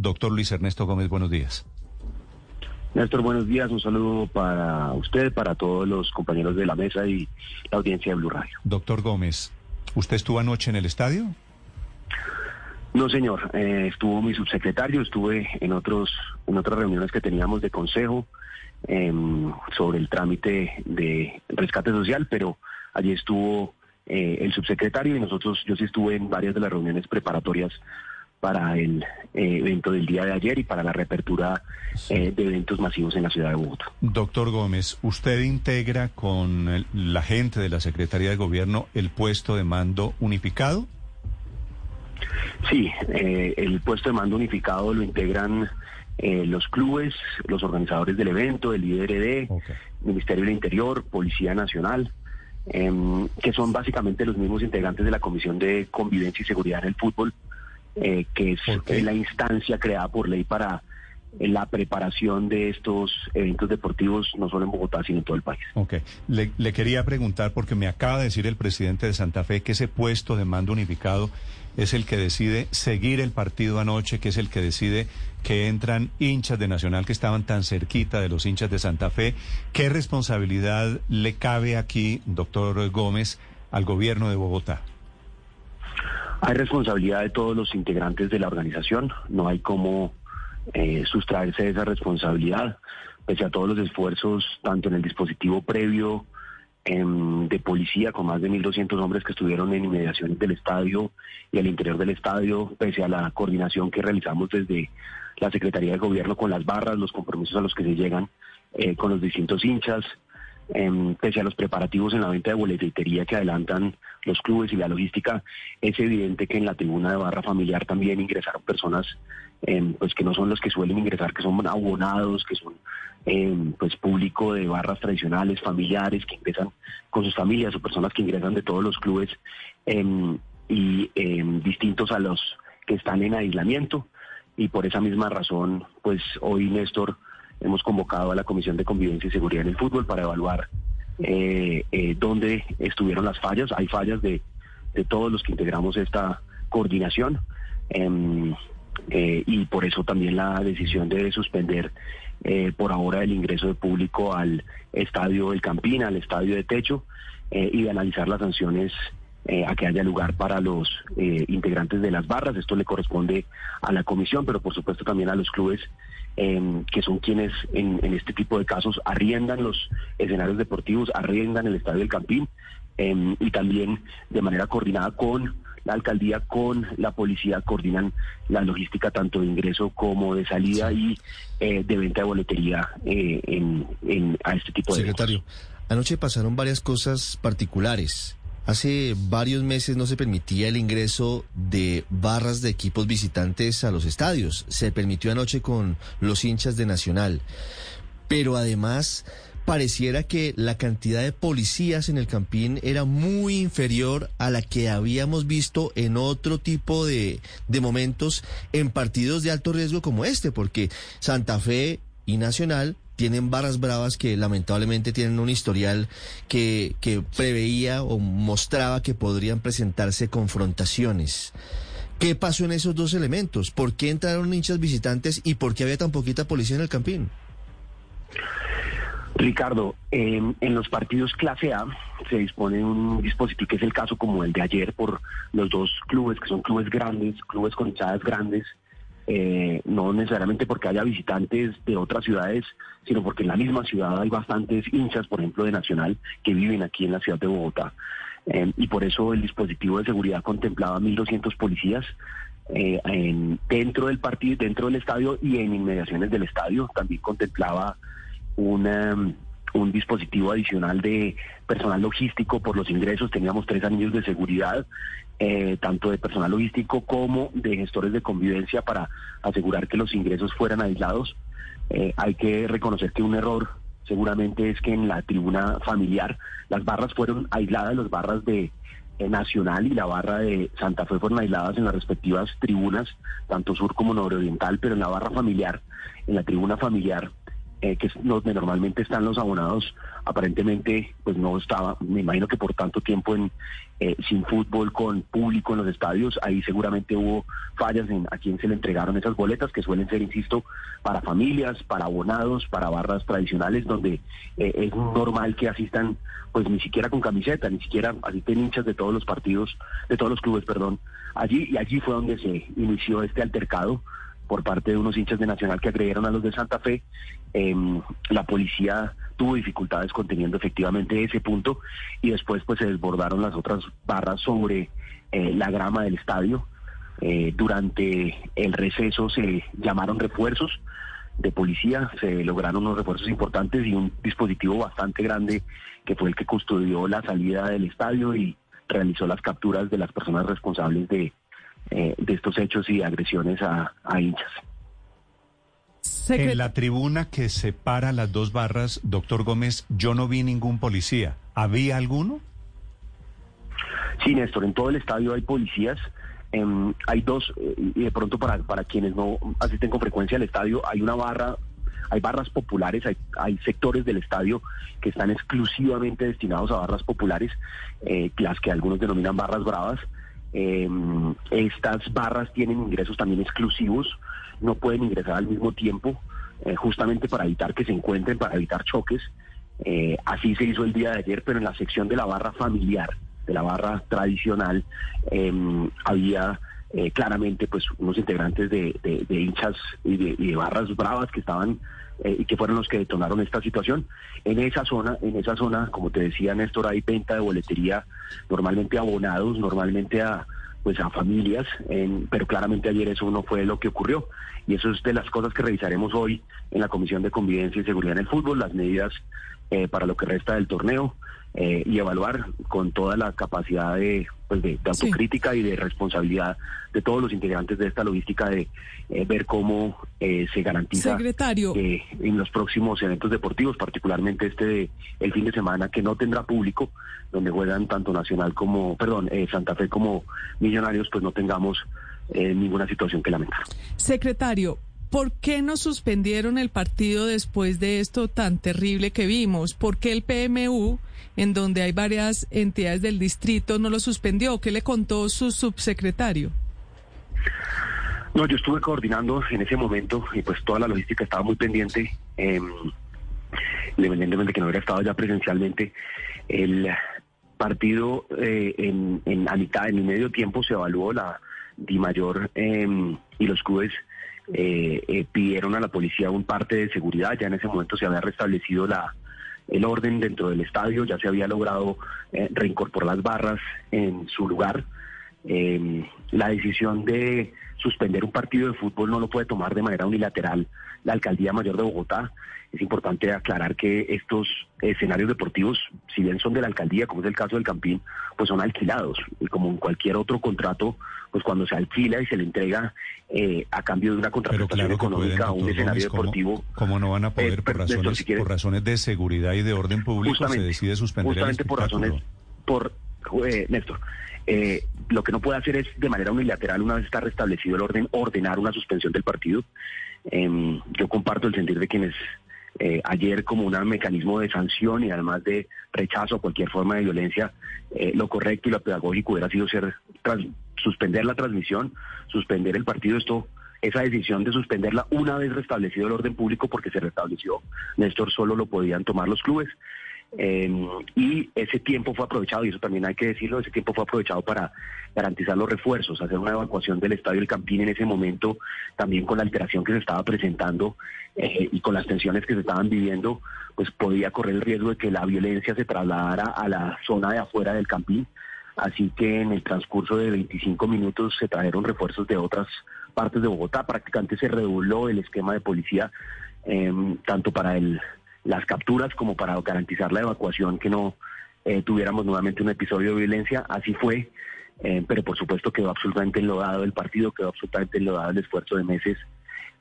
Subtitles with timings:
[0.00, 1.66] Doctor Luis Ernesto Gómez, buenos días.
[2.94, 3.68] Néstor, buenos días.
[3.68, 7.28] Un saludo para usted, para todos los compañeros de la mesa y
[7.72, 8.56] la audiencia de Blue Radio.
[8.62, 9.52] Doctor Gómez,
[9.96, 11.26] ¿usted estuvo anoche en el estadio?
[12.94, 13.50] No, señor.
[13.54, 16.10] Eh, estuvo mi subsecretario, estuve en otros
[16.46, 18.24] en otras reuniones que teníamos de consejo
[18.86, 22.56] em, sobre el trámite de rescate social, pero
[22.94, 23.74] allí estuvo
[24.06, 27.72] eh, el subsecretario y nosotros, yo sí estuve en varias de las reuniones preparatorias
[28.40, 29.02] para el
[29.34, 31.62] eh, evento del día de ayer y para la reapertura
[32.08, 33.86] eh, de eventos masivos en la ciudad de Bogotá.
[34.00, 39.56] Doctor Gómez, ¿usted integra con el- la gente de la Secretaría de Gobierno el puesto
[39.56, 40.86] de mando unificado?
[42.70, 45.68] Sí, eh, el puesto de mando unificado lo integran
[46.18, 47.14] eh, los clubes,
[47.46, 49.62] los organizadores del evento, el IDRD, Ok.
[50.02, 52.12] Ministerio del Interior, Policía Nacional,
[52.66, 56.88] em, que son básicamente los mismos integrantes de la Comisión de Convivencia y Seguridad en
[56.88, 57.32] el Fútbol,
[58.02, 60.82] eh, que es eh, la instancia creada por ley para
[61.38, 65.42] eh, la preparación de estos eventos deportivos, no solo en Bogotá, sino en todo el
[65.42, 65.60] país.
[65.74, 65.94] Ok.
[66.28, 69.72] Le, le quería preguntar, porque me acaba de decir el presidente de Santa Fe que
[69.72, 71.30] ese puesto de mando unificado
[71.76, 75.06] es el que decide seguir el partido anoche, que es el que decide
[75.44, 79.34] que entran hinchas de Nacional que estaban tan cerquita de los hinchas de Santa Fe.
[79.72, 83.38] ¿Qué responsabilidad le cabe aquí, doctor Gómez,
[83.70, 84.82] al gobierno de Bogotá?
[86.40, 90.12] Hay responsabilidad de todos los integrantes de la organización, no hay cómo
[90.72, 92.78] eh, sustraerse de esa responsabilidad,
[93.26, 96.26] pese a todos los esfuerzos, tanto en el dispositivo previo
[96.84, 101.10] em, de policía, con más de 1.200 hombres que estuvieron en inmediaciones del estadio
[101.50, 104.90] y al interior del estadio, pese a la coordinación que realizamos desde
[105.38, 108.28] la Secretaría de Gobierno con las barras, los compromisos a los que se llegan
[108.74, 110.04] eh, con los distintos hinchas,
[110.74, 114.76] em, pese a los preparativos en la venta de boletería que adelantan los clubes y
[114.76, 115.42] la logística,
[115.80, 119.06] es evidente que en la tribuna de barra familiar también ingresaron personas
[119.62, 122.74] em, pues que no son los que suelen ingresar, que son abonados, que son
[123.26, 126.70] em, pues público de barras tradicionales, familiares, que ingresan
[127.10, 129.30] con sus familias o personas que ingresan de todos los clubes
[130.68, 131.10] y
[131.64, 132.40] distintos a los
[132.86, 134.06] que están en aislamiento.
[134.56, 137.16] Y por esa misma razón, pues hoy, Néstor,
[137.60, 140.68] hemos convocado a la Comisión de Convivencia y Seguridad en el Fútbol para evaluar
[141.18, 143.70] eh, eh, dónde estuvieron las fallas.
[143.76, 144.40] Hay fallas de,
[144.94, 147.40] de todos los que integramos esta coordinación
[147.90, 148.54] em,
[149.10, 151.92] eh, y por eso también la decisión de suspender
[152.44, 157.04] eh, por ahora el ingreso de público al estadio del Campín, al estadio de techo
[157.50, 158.92] eh, y de analizar las sanciones
[159.66, 162.54] a que haya lugar para los eh, integrantes de las barras.
[162.56, 163.46] Esto le corresponde
[163.80, 165.80] a la comisión, pero por supuesto también a los clubes
[166.38, 169.76] em, que son quienes en, en este tipo de casos arriendan los
[170.18, 172.48] escenarios deportivos, arriendan el estadio del Campín
[172.96, 174.00] em, y también
[174.30, 178.12] de manera coordinada con la alcaldía, con la policía, coordinan
[178.48, 181.16] la logística tanto de ingreso como de salida y
[181.60, 185.00] eh, de venta de boletería eh, en, en- a este tipo de.
[185.00, 185.42] Secretario,
[185.88, 188.36] anoche pasaron varias cosas particulares.
[188.68, 194.04] Hace varios meses no se permitía el ingreso de barras de equipos visitantes a los
[194.04, 194.66] estadios.
[194.68, 197.40] Se permitió anoche con los hinchas de Nacional.
[198.28, 199.24] Pero además
[199.64, 204.90] pareciera que la cantidad de policías en el Campín era muy inferior a la que
[204.90, 210.52] habíamos visto en otro tipo de, de momentos en partidos de alto riesgo como este,
[210.52, 210.90] porque
[211.20, 216.06] Santa Fe y Nacional tienen barras bravas que lamentablemente tienen un historial
[216.46, 216.94] que,
[217.36, 221.52] preveía o mostraba que podrían presentarse confrontaciones.
[222.20, 223.72] ¿Qué pasó en esos dos elementos?
[223.72, 227.28] ¿Por qué entraron hinchas visitantes y por qué había tan poquita policía en el Campín?
[229.34, 231.86] Ricardo, en, en los partidos clase A
[232.30, 235.20] se dispone un dispositivo que es el caso como el de ayer por
[235.52, 238.64] los dos clubes, que son clubes grandes, clubes con hinchadas grandes,
[239.30, 242.64] eh, no necesariamente porque haya visitantes de otras ciudades,
[243.06, 246.82] sino porque en la misma ciudad hay bastantes hinchas, por ejemplo, de Nacional, que viven
[246.82, 247.92] aquí en la ciudad de Bogotá.
[248.46, 252.06] Eh, y por eso el dispositivo de seguridad contemplaba 1.200 policías
[252.74, 256.88] eh, en- dentro del partido, dentro del estadio y en inmediaciones del estadio.
[256.94, 257.96] También contemplaba
[258.56, 259.14] una,
[259.74, 261.36] un dispositivo adicional de
[261.66, 264.86] personal logístico por los ingresos, teníamos tres anillos de seguridad,
[265.38, 269.08] eh, tanto de personal logístico como de gestores de convivencia para
[269.42, 271.36] asegurar que los ingresos fueran aislados.
[271.90, 273.68] Eh, hay que reconocer que un error
[274.04, 276.38] seguramente es que en la tribuna familiar
[276.68, 278.72] las barras fueron aisladas, las barras de
[279.18, 283.08] eh, Nacional y la barra de Santa Fe fueron aisladas en las respectivas tribunas,
[283.48, 285.80] tanto sur como nororiental, pero en la barra familiar,
[286.28, 287.32] en la tribuna familiar,
[287.80, 289.94] eh, que es donde normalmente están los abonados,
[290.24, 293.50] aparentemente pues no estaba, me imagino que por tanto tiempo en
[294.00, 297.44] eh, sin fútbol con público en los estadios, ahí seguramente hubo
[297.76, 300.64] fallas en a quién se le entregaron esas boletas que suelen ser, insisto,
[301.02, 304.20] para familias, para abonados, para barras tradicionales donde
[304.56, 306.16] eh, es normal que asistan
[306.52, 309.76] pues ni siquiera con camiseta, ni siquiera asisten hinchas de todos los partidos,
[310.08, 310.98] de todos los clubes, perdón,
[311.34, 314.02] allí y allí fue donde se inició este altercado
[314.48, 317.02] por parte de unos hinchas de Nacional que agredieron a los de Santa Fe.
[317.52, 318.00] Em,
[318.30, 321.78] la policía tuvo dificultades conteniendo efectivamente ese punto
[322.22, 324.90] y después pues se desbordaron las otras barras sobre
[325.30, 326.66] eh, la grama del estadio.
[327.20, 330.80] Eh, durante el receso se llamaron refuerzos
[331.36, 335.62] de policía, se lograron unos refuerzos importantes y un dispositivo bastante grande
[336.04, 338.56] que fue el que custodió la salida del estadio y
[338.88, 341.32] realizó las capturas de las personas responsables de,
[341.90, 344.50] eh, de estos hechos y agresiones a, hinchas.
[346.28, 351.36] En la tribuna que separa las dos barras, doctor Gómez, yo no vi ningún policía.
[351.54, 352.40] ¿Había alguno?
[354.24, 355.98] Sí, Néstor, en todo el estadio hay policías.
[356.52, 360.42] Em, hay dos, eh, y de pronto para, para quienes no asisten con frecuencia al
[360.42, 361.56] estadio, hay una barra,
[362.10, 364.62] hay barras populares, hay, hay sectores del estadio
[365.00, 367.52] que están exclusivamente destinados a barras populares,
[368.02, 370.00] eh, las que algunos denominan barras bravas.
[370.52, 370.88] Eh,
[371.50, 374.06] estas barras tienen ingresos también exclusivos,
[374.60, 376.20] no pueden ingresar al mismo tiempo,
[376.64, 379.22] eh, justamente para evitar que se encuentren, para evitar choques.
[379.84, 382.52] Eh, así se hizo el día de ayer, pero en la sección de la barra
[382.52, 383.10] familiar,
[383.46, 384.84] de la barra tradicional,
[385.30, 386.60] em, había
[386.92, 391.78] eh, claramente pues unos integrantes de, hinchas y de, barras bravas que estaban
[392.24, 394.06] y que fueron los que detonaron esta situación.
[394.44, 398.04] En esa zona, en esa zona, como te decía Néstor, hay venta de boletería,
[398.50, 400.44] normalmente abonados, normalmente a
[400.82, 401.66] pues a familias,
[402.30, 404.26] pero claramente ayer eso no fue lo que ocurrió.
[404.66, 407.84] Y eso es de las cosas que revisaremos hoy en la Comisión de Convivencia y
[407.84, 409.12] Seguridad en el Fútbol, las medidas
[409.70, 411.14] eh, para lo que resta del torneo
[411.60, 416.56] eh, y evaluar con toda la capacidad de, pues de, autocrítica y de responsabilidad
[416.92, 418.68] de todos los integrantes de esta logística de
[419.08, 421.74] eh, ver cómo se garantiza Secretario.
[421.74, 426.44] en los próximos eventos deportivos, particularmente este de, el fin de semana que no tendrá
[426.44, 426.92] público,
[427.32, 430.22] donde juegan tanto Nacional como, perdón, Santa Fe como
[430.60, 431.78] Millonarios, pues no tengamos
[432.32, 433.62] ninguna situación que lamentar.
[433.96, 434.78] Secretario,
[435.10, 439.72] ¿Por qué no suspendieron el partido después de esto tan terrible que vimos?
[439.72, 440.98] ¿Por qué el PMU,
[441.36, 444.60] en donde hay varias entidades del distrito, no lo suspendió?
[444.60, 446.50] ¿Qué le contó su subsecretario?
[448.34, 452.12] No, yo estuve coordinando en ese momento y pues toda la logística estaba muy pendiente,
[452.36, 452.60] eh,
[453.96, 455.92] independientemente de que no hubiera estado ya presencialmente.
[456.48, 456.88] El
[457.56, 461.40] partido eh, en, en, a mitad, en el medio tiempo, se evaluó la
[461.78, 463.92] Di Mayor em, y los clubes
[464.52, 467.36] eh, eh, pidieron a la policía un parte de seguridad.
[467.38, 469.14] Ya en ese momento se había restablecido la,
[469.68, 471.98] el orden dentro del estadio, ya se había logrado
[472.32, 473.60] eh, reincorporar las barras
[473.90, 474.84] en su lugar.
[475.44, 480.06] Em, la decisión de suspender un partido de fútbol no lo puede tomar de manera
[480.06, 480.66] unilateral
[481.04, 482.32] la Alcaldía Mayor de Bogotá.
[482.72, 484.46] Es importante aclarar que estos
[484.82, 485.78] escenarios deportivos,
[486.14, 488.02] si bien son de la alcaldía, como es el caso del Campín,
[488.36, 489.18] pues son alquilados.
[489.40, 490.96] Y como en cualquier otro contrato,
[491.30, 492.92] pues cuando se alquila y se le entrega
[493.30, 496.64] eh, a cambio de una contratación económica a un escenario deportivo.
[496.74, 500.04] ¿cómo, no van a poder, eh, por, razones, por razones de seguridad y de orden
[500.04, 502.22] público, se decide suspender justamente por razones,
[502.66, 502.92] por,
[503.46, 504.00] eh, Néstor,
[504.50, 507.82] eh, lo que no puede hacer es de manera unilateral, una vez está restablecido el
[507.82, 509.62] orden, ordenar una suspensión del partido.
[510.24, 512.14] Em, yo comparto el sentir de quienes
[512.78, 517.02] eh, ayer como un mecanismo de sanción y además de rechazo a cualquier forma de
[517.02, 517.52] violencia,
[517.94, 519.96] eh, lo correcto y lo pedagógico hubiera sido ser
[520.82, 521.92] suspender la transmisión,
[522.28, 523.18] suspender el partido.
[523.18, 523.48] Esto,
[523.82, 527.60] esa decisión de suspenderla una vez restablecido el orden público, porque se restableció,
[527.98, 529.68] Néstor, solo lo podían tomar los clubes.
[530.36, 534.02] Em, y ese tiempo fue aprovechado, y eso también hay que decirlo, ese tiempo fue
[534.02, 534.72] aprovechado para
[535.14, 538.58] garantizar los refuerzos, hacer una evacuación del estadio del Campín en ese momento,
[538.96, 540.96] también con la alteración que se estaba presentando
[541.34, 543.40] eh, y con las tensiones que se estaban viviendo,
[543.74, 547.38] pues podía correr el riesgo de que la violencia se trasladara a la zona de
[547.38, 548.26] afuera del Campín.
[548.76, 552.68] Así que en el transcurso de 25 minutos se trajeron refuerzos de otras
[553.14, 556.12] partes de Bogotá, prácticamente se redobló el esquema de policía,
[556.64, 558.00] em, tanto para el
[558.48, 561.14] las capturas como para garantizar la evacuación, que no
[561.66, 563.66] eh, tuviéramos nuevamente un episodio de violencia.
[563.68, 564.30] Así fue,
[564.82, 568.84] eh, pero por supuesto quedó absolutamente enlodado el partido, quedó absolutamente enlodado el esfuerzo de
[568.84, 569.18] meses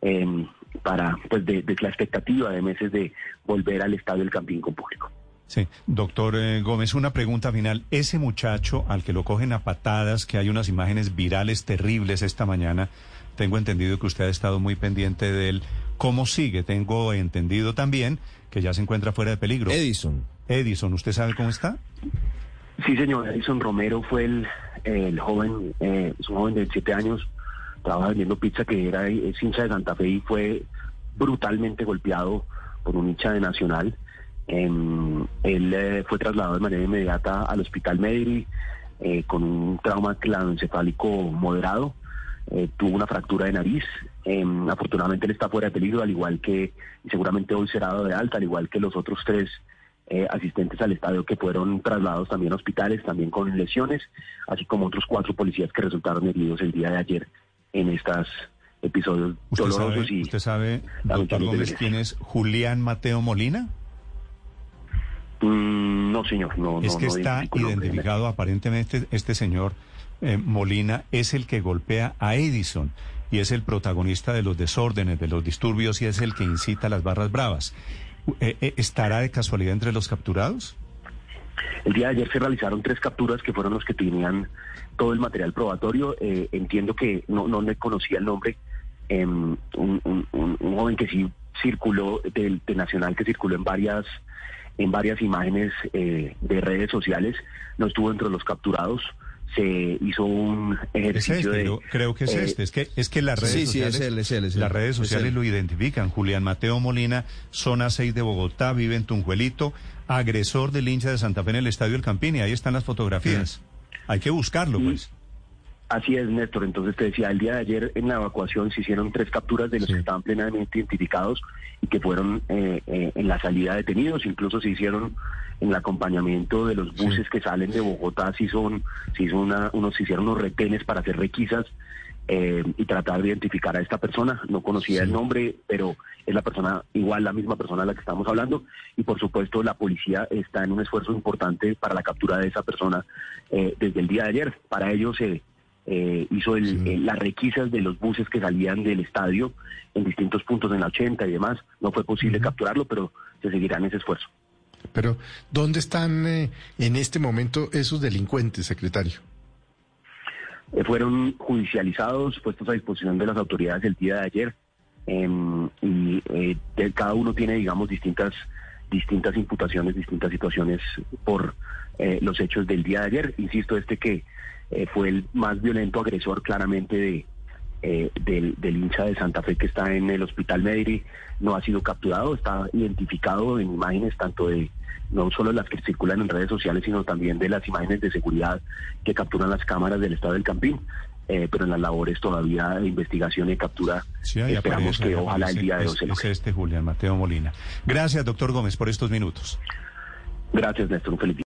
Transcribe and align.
em, 0.02 0.46
para, 0.84 1.18
pues, 1.30 1.46
de, 1.46 1.64
la 1.80 1.88
expectativa 1.88 2.50
de 2.50 2.62
meses 2.62 2.92
de 2.92 3.14
volver 3.46 3.82
al 3.82 3.94
estadio 3.94 4.20
del 4.20 4.32
Campín 4.32 4.60
con 4.60 4.76
público. 4.76 5.10
Sí, 5.46 5.66
doctor 5.86 6.36
eh, 6.36 6.62
Gómez, 6.62 6.94
una 6.94 7.14
pregunta 7.14 7.54
final. 7.54 7.86
Ese 7.90 8.20
muchacho 8.20 8.84
al 8.90 9.02
que 9.06 9.14
lo 9.14 9.24
cogen 9.24 9.54
a 9.54 9.60
patadas, 9.60 10.26
que 10.26 10.40
hay 10.40 10.50
unas 10.50 10.68
imágenes 10.68 11.16
virales 11.16 11.64
terribles 11.64 12.22
esta 12.22 12.46
mañana, 12.46 12.90
tengo 13.38 13.58
entendido 13.58 13.98
que 13.98 14.08
usted 14.08 14.26
ha 14.26 14.30
estado 14.30 14.60
muy 14.60 14.76
pendiente 14.76 15.32
de 15.32 15.48
él. 15.48 15.64
¿Cómo 15.96 16.26
sigue? 16.26 16.64
Tengo 16.64 17.14
entendido 17.14 17.74
también 17.74 18.20
que 18.50 18.62
ya 18.62 18.74
se 18.74 18.82
encuentra 18.82 19.12
fuera 19.12 19.32
de 19.32 19.38
peligro. 19.38 19.72
Edison. 19.72 20.24
Edison, 20.48 20.94
¿usted 20.94 21.12
sabe 21.12 21.34
cómo 21.36 21.50
está? 21.50 21.77
Sí, 22.86 22.96
señor. 22.96 23.27
Edison 23.27 23.60
Romero 23.60 24.01
fue 24.04 24.25
el, 24.25 24.48
el 24.84 25.20
joven, 25.20 25.74
eh, 25.80 26.13
es 26.18 26.30
un 26.30 26.36
joven 26.36 26.56
de 26.56 26.68
7 26.72 26.94
años, 26.94 27.27
trabaja 27.84 28.10
vendiendo 28.10 28.38
pizza 28.38 28.66
que 28.66 28.88
era 28.88 29.08
es 29.08 29.42
hincha 29.42 29.63
de 29.63 29.70
Santa 29.70 29.96
Fe 29.96 30.08
y 30.08 30.20
fue 30.22 30.63
brutalmente 31.16 31.84
golpeado 31.84 32.46
por 32.84 32.96
un 32.96 33.10
hincha 33.10 33.32
de 33.32 33.39
Nacional. 33.39 33.96
Em, 34.48 35.25
él 35.44 35.74
eh, 35.74 36.04
fue 36.08 36.18
trasladado 36.18 36.56
de 36.56 36.62
manera 36.62 36.84
inmediata 36.84 37.44
al 37.44 37.60
hospital 37.60 38.00
Medri 38.00 38.48
eh, 39.00 39.24
con 39.27 39.44
un 39.44 39.80
trauma 39.84 40.16
cladocefálico 40.16 41.08
moderado. 41.08 41.94
Eh, 42.51 42.70
tuvo 42.77 42.96
una 42.96 43.08
fractura 43.08 43.46
de 43.46 43.54
nariz. 43.54 43.84
Em, 44.29 44.69
afortunadamente 44.69 45.25
él 45.25 45.31
está 45.31 45.48
fuera 45.48 45.67
de 45.67 45.72
peligro, 45.72 46.03
al 46.03 46.10
igual 46.10 46.41
que, 46.41 46.74
y 47.05 47.10
seguramente 47.10 47.55
hoy 47.55 47.65
será 47.69 47.88
dado 47.88 48.03
de 48.03 48.13
alta, 48.13 48.36
al 48.36 48.43
igual 48.43 48.67
que 48.67 48.77
los 48.77 48.93
otros 48.93 49.19
tres 49.25 49.50
eh, 50.07 50.27
asistentes 50.29 50.81
al 50.81 50.91
estadio 50.91 51.24
que 51.24 51.38
fueron 51.38 51.81
trasladados 51.81 52.27
también 52.27 52.51
a 52.51 52.57
hospitales, 52.57 53.01
también 53.05 53.29
con 53.29 53.57
lesiones, 53.57 54.01
así 54.50 54.65
como 54.65 54.88
otros 54.88 55.05
cuatro 55.07 55.34
policías 55.34 55.72
que 55.72 55.81
resultaron 55.81 56.27
heridos 56.27 56.60
el 56.60 56.74
día 56.74 56.89
de 56.91 56.98
ayer 56.98 57.27
en 57.72 57.88
estos 57.88 58.27
episodios 58.81 59.38
dolorosos. 59.50 60.12
y 60.12 60.24
¿Usted 60.24 60.39
sabe, 60.39 60.81
doctor 61.05 61.46
Gómez, 61.46 61.74
quién 61.79 61.96
es 61.96 62.17
Julián 62.19 62.81
Mateo 62.81 63.22
Molina? 63.22 63.69
Mm, 65.39 66.12
no, 66.12 66.25
señor, 66.25 66.60
no. 66.60 66.81
Es 66.81 66.98
que 66.98 67.05
está 67.05 67.46
identificado 67.53 68.27
aparentemente 68.27 69.07
este 69.12 69.36
señor 69.36 69.72
eh, 70.19 70.36
Molina 70.36 71.05
es 71.13 71.34
el 71.34 71.48
que 71.48 71.62
golpea 71.62 72.15
a 72.19 72.36
Edison 72.36 72.91
y 73.31 73.39
es 73.39 73.51
el 73.51 73.62
protagonista 73.62 74.34
de 74.34 74.43
los 74.43 74.57
desórdenes, 74.57 75.19
de 75.19 75.27
los 75.27 75.43
disturbios 75.43 76.01
y 76.01 76.05
es 76.05 76.22
el 76.22 76.34
que 76.34 76.43
incita 76.43 76.88
a 76.88 76.89
las 76.89 77.03
barras 77.03 77.31
bravas. 77.31 77.74
Eh, 78.39 78.57
eh, 78.62 78.74
¿Estará 78.77 79.19
de 79.19 79.31
casualidad 79.31 79.74
entre 79.74 79.91
los 79.91 80.07
capturados? 80.07 80.75
El 81.86 81.93
día 81.93 82.07
de 82.07 82.15
ayer 82.15 82.31
se 82.31 82.39
realizaron 82.39 82.81
tres 82.81 83.00
capturas 83.00 83.41
que 83.41 83.53
fueron 83.53 83.74
los 83.74 83.84
que 83.84 83.93
tenían 83.93 84.48
todo 84.98 85.13
el 85.13 85.19
material 85.19 85.53
probatorio. 85.53 86.15
entiendo 86.19 86.96
que 86.96 87.24
no, 87.27 87.48
no 87.48 87.62
le 87.62 87.75
conocía 87.75 88.19
el 88.19 88.25
nombre. 88.25 88.57
Em, 89.10 89.55
un, 89.75 90.57
joven 90.60 90.96
que 90.96 91.07
sí 91.07 91.31
circuló, 91.62 92.22
del 92.34 92.62
de 92.67 92.75
Nacional, 92.75 93.15
que 93.15 93.24
circuló 93.24 93.55
en 93.55 93.63
varias 93.63 94.05
en 94.77 94.91
varias 94.91 95.19
imágenes 95.22 95.74
de 95.91 96.62
redes 96.62 96.91
sociales, 96.91 97.36
no 97.79 97.88
estuvo 97.88 98.12
entre 98.12 98.29
los 98.29 98.43
capturados 98.43 99.01
se 99.56 99.98
hizo 100.01 100.25
un 100.25 100.77
ejercicio 100.94 101.54
este, 101.54 101.63
de... 101.63 101.80
Creo 101.89 102.13
que 102.13 102.25
es 102.25 102.34
eh, 102.34 102.44
este, 102.44 102.63
es 102.63 102.72
que, 102.72 102.89
es 102.96 103.10
que 103.10 103.22
las 103.22 103.39
redes 103.39 103.72
sociales, 103.72 104.56
las 104.56 104.72
redes 104.72 104.96
sociales 104.96 105.34
lo 105.34 105.44
identifican. 105.44 106.10
Julián 106.10 106.44
Mateo 106.44 106.80
Molina, 106.80 107.25
zona 107.51 107.89
6 107.89 108.13
de 108.13 108.22
Bogotá, 108.22 108.74
vive 108.74 108.96
en 108.96 109.06
Tunjuelito, 109.06 109.74
agresor 110.08 110.72
del 110.72 110.88
hincha 110.88 111.12
de 111.12 111.18
Santa 111.18 111.44
Fe 111.44 111.51
en 111.51 111.56
el 111.58 111.68
Estadio 111.68 111.96
El 111.96 112.01
Campín, 112.01 112.36
y 112.36 112.42
ahí 112.42 112.51
están 112.51 112.74
las 112.74 112.84
fotografías. 112.84 113.62
Hay 114.08 114.20
que 114.20 114.30
buscarlo, 114.30 114.80
pues. 114.80 115.10
Así 115.89 116.17
es, 116.17 116.27
Néstor. 116.27 116.65
Entonces 116.65 116.96
te 116.98 117.06
decía, 117.06 117.32
el 117.32 117.39
día 117.39 117.53
de 117.53 117.60
ayer 117.60 117.91
en 117.96 118.10
la 118.10 118.15
evacuación 118.15 118.72
se 118.72 118.82
hicieron 118.82 119.12
tres 119.12 119.32
capturas 119.32 119.72
de 119.72 119.79
los 119.79 119.88
que 119.88 120.00
estaban 120.00 120.22
plenamente 120.22 120.79
identificados 120.79 121.41
y 121.82 121.88
que 121.88 122.01
fueron 122.01 122.41
eh, 122.50 122.82
eh, 122.88 123.12
en 123.15 123.27
la 123.27 123.39
salida 123.39 123.75
detenidos. 123.75 124.25
Incluso 124.25 124.60
se 124.60 124.70
hicieron 124.70 125.15
en 125.62 125.70
el 125.70 125.75
acompañamiento 125.75 126.67
de 126.67 126.75
los 126.75 126.94
buses 126.94 127.29
que 127.29 127.39
salen 127.39 127.72
de 127.72 127.79
Bogotá, 127.79 128.34
se, 128.34 128.50
son, 128.50 128.84
se, 129.15 129.24
hizo 129.24 129.39
una, 129.39 129.70
unos, 129.72 129.96
se 129.96 130.03
hicieron 130.03 130.27
unos 130.27 130.41
retenes 130.41 130.84
para 130.84 131.00
hacer 131.00 131.17
requisas 131.17 131.65
eh, 132.27 132.63
y 132.75 132.86
tratar 132.86 133.22
de 133.22 133.29
identificar 133.29 133.77
a 133.77 133.82
esta 133.82 133.98
persona. 133.98 134.41
No 134.50 134.62
conocía 134.62 135.03
el 135.03 135.13
nombre, 135.13 135.56
pero 135.67 135.96
es 136.25 136.36
la 136.36 136.41
persona, 136.41 136.84
igual 136.94 137.24
la 137.24 137.32
misma 137.32 137.56
persona 137.56 137.84
de 137.84 137.88
la 137.88 137.94
que 137.94 138.01
estamos 138.01 138.27
hablando. 138.27 138.65
Y 138.98 139.03
por 139.03 139.20
supuesto, 139.20 139.63
la 139.63 139.75
policía 139.75 140.27
está 140.32 140.65
en 140.65 140.74
un 140.74 140.82
esfuerzo 140.82 141.13
importante 141.13 141.75
para 141.75 141.96
la 141.96 142.03
captura 142.03 142.39
de 142.39 142.50
esa 142.50 142.62
persona 142.62 143.06
desde 143.50 144.00
el 144.01 144.08
día 144.10 144.24
de 144.24 144.29
ayer. 144.29 144.53
Para 144.67 144.91
ello 144.91 145.13
se 145.13 145.41
eh, 145.89 146.27
hizo 146.32 146.58
el, 146.58 147.06
las 147.06 147.17
requisas 147.17 147.72
de 147.72 147.79
los 147.79 147.98
buses 147.98 148.27
que 148.27 148.41
salían 148.41 148.84
del 148.84 149.00
estadio 149.00 149.53
en 149.94 150.03
distintos 150.03 150.44
puntos 150.44 150.70
en 150.74 150.82
la 150.82 150.88
80 150.88 151.25
y 151.25 151.32
demás. 151.32 151.58
No 151.79 151.94
fue 151.94 152.03
posible 152.03 152.41
capturarlo, 152.41 152.84
pero 152.84 153.13
se 153.41 153.50
seguirá 153.50 153.77
en 153.77 153.86
ese 153.86 153.96
esfuerzo. 153.96 154.27
Pero, 154.91 155.17
¿dónde 155.50 155.79
están 155.79 156.27
eh, 156.27 156.51
en 156.77 156.98
este 156.98 157.20
momento 157.20 157.70
esos 157.72 158.01
delincuentes, 158.01 158.65
secretario? 158.65 159.22
Eh, 160.74 160.84
fueron 160.84 161.38
judicializados, 161.38 162.38
puestos 162.41 162.67
a 162.67 162.74
disposición 162.74 163.17
de 163.17 163.25
las 163.25 163.38
autoridades 163.38 163.86
el 163.86 163.94
día 163.94 164.15
de 164.15 164.25
ayer. 164.25 164.56
Em, 165.06 165.70
y 165.82 166.22
cada 166.94 167.13
uno 167.13 167.34
tiene, 167.34 167.53
digamos, 167.53 167.88
distintas 167.88 168.34
distintas 168.91 169.36
imputaciones, 169.36 169.96
distintas 169.96 170.32
situaciones 170.32 170.82
por 171.25 171.56
los 172.22 172.39
hechos 172.39 172.67
del 172.67 172.84
día 172.84 173.01
de 173.01 173.06
ayer. 173.06 173.34
Insisto, 173.38 173.77
este 173.77 173.98
que 173.98 174.24
eh, 174.72 174.86
fue 174.94 175.10
el 175.10 175.26
más 175.34 175.62
violento 175.62 176.02
agresor 176.02 176.42
claramente 176.42 176.98
de, 176.98 177.26
eh, 177.84 178.12
del, 178.22 178.56
hincha 178.64 179.06
de 179.06 179.16
Santa 179.16 179.42
Fe 179.42 179.56
que 179.56 179.68
está 179.68 179.94
en 179.94 180.10
el 180.10 180.24
hospital 180.24 180.64
Medri, 180.64 181.04
no 181.40 181.56
ha 181.56 181.62
sido 181.62 181.82
capturado, 181.82 182.34
está 182.34 182.68
identificado 182.74 183.60
en 183.60 183.74
imágenes 183.74 184.18
tanto 184.18 184.48
de 184.48 184.70
no 185.10 185.32
solo 185.32 185.54
las 185.54 185.70
que 185.70 185.82
circulan 185.82 186.22
en 186.22 186.28
redes 186.28 186.50
sociales, 186.50 186.84
sino 186.84 187.04
también 187.04 187.40
de 187.40 187.48
las 187.48 187.66
imágenes 187.68 188.02
de 188.02 188.12
seguridad 188.12 188.62
que 189.06 189.14
capturan 189.14 189.50
las 189.50 189.64
cámaras 189.64 190.02
del 190.02 190.14
estado 190.14 190.34
del 190.34 190.44
Campín. 190.44 190.80
Eh, 191.30 191.50
pero 191.52 191.66
en 191.66 191.72
las 191.72 191.82
labores 191.82 192.22
todavía 192.22 192.70
de 192.70 192.88
investigación 192.88 193.50
y 193.50 193.58
captura 193.58 194.02
esperamos 194.24 194.98
que 194.98 195.14
ojalá 195.14 195.50
el 195.50 195.58
día 195.58 195.78
de 195.78 195.88
hoy 195.88 195.98
se 195.98 196.06
Es 196.06 196.24
este 196.24 196.54
Julián 196.54 196.86
Mateo 196.86 197.18
Molina. 197.18 197.52
Gracias, 197.86 198.24
doctor 198.24 198.54
Gómez, 198.54 198.78
por 198.78 198.88
estos 198.88 199.12
minutos. 199.12 199.60
Gracias, 200.54 200.90
Néstor. 200.90 201.14
Un 201.16 201.20
feliz 201.20 201.47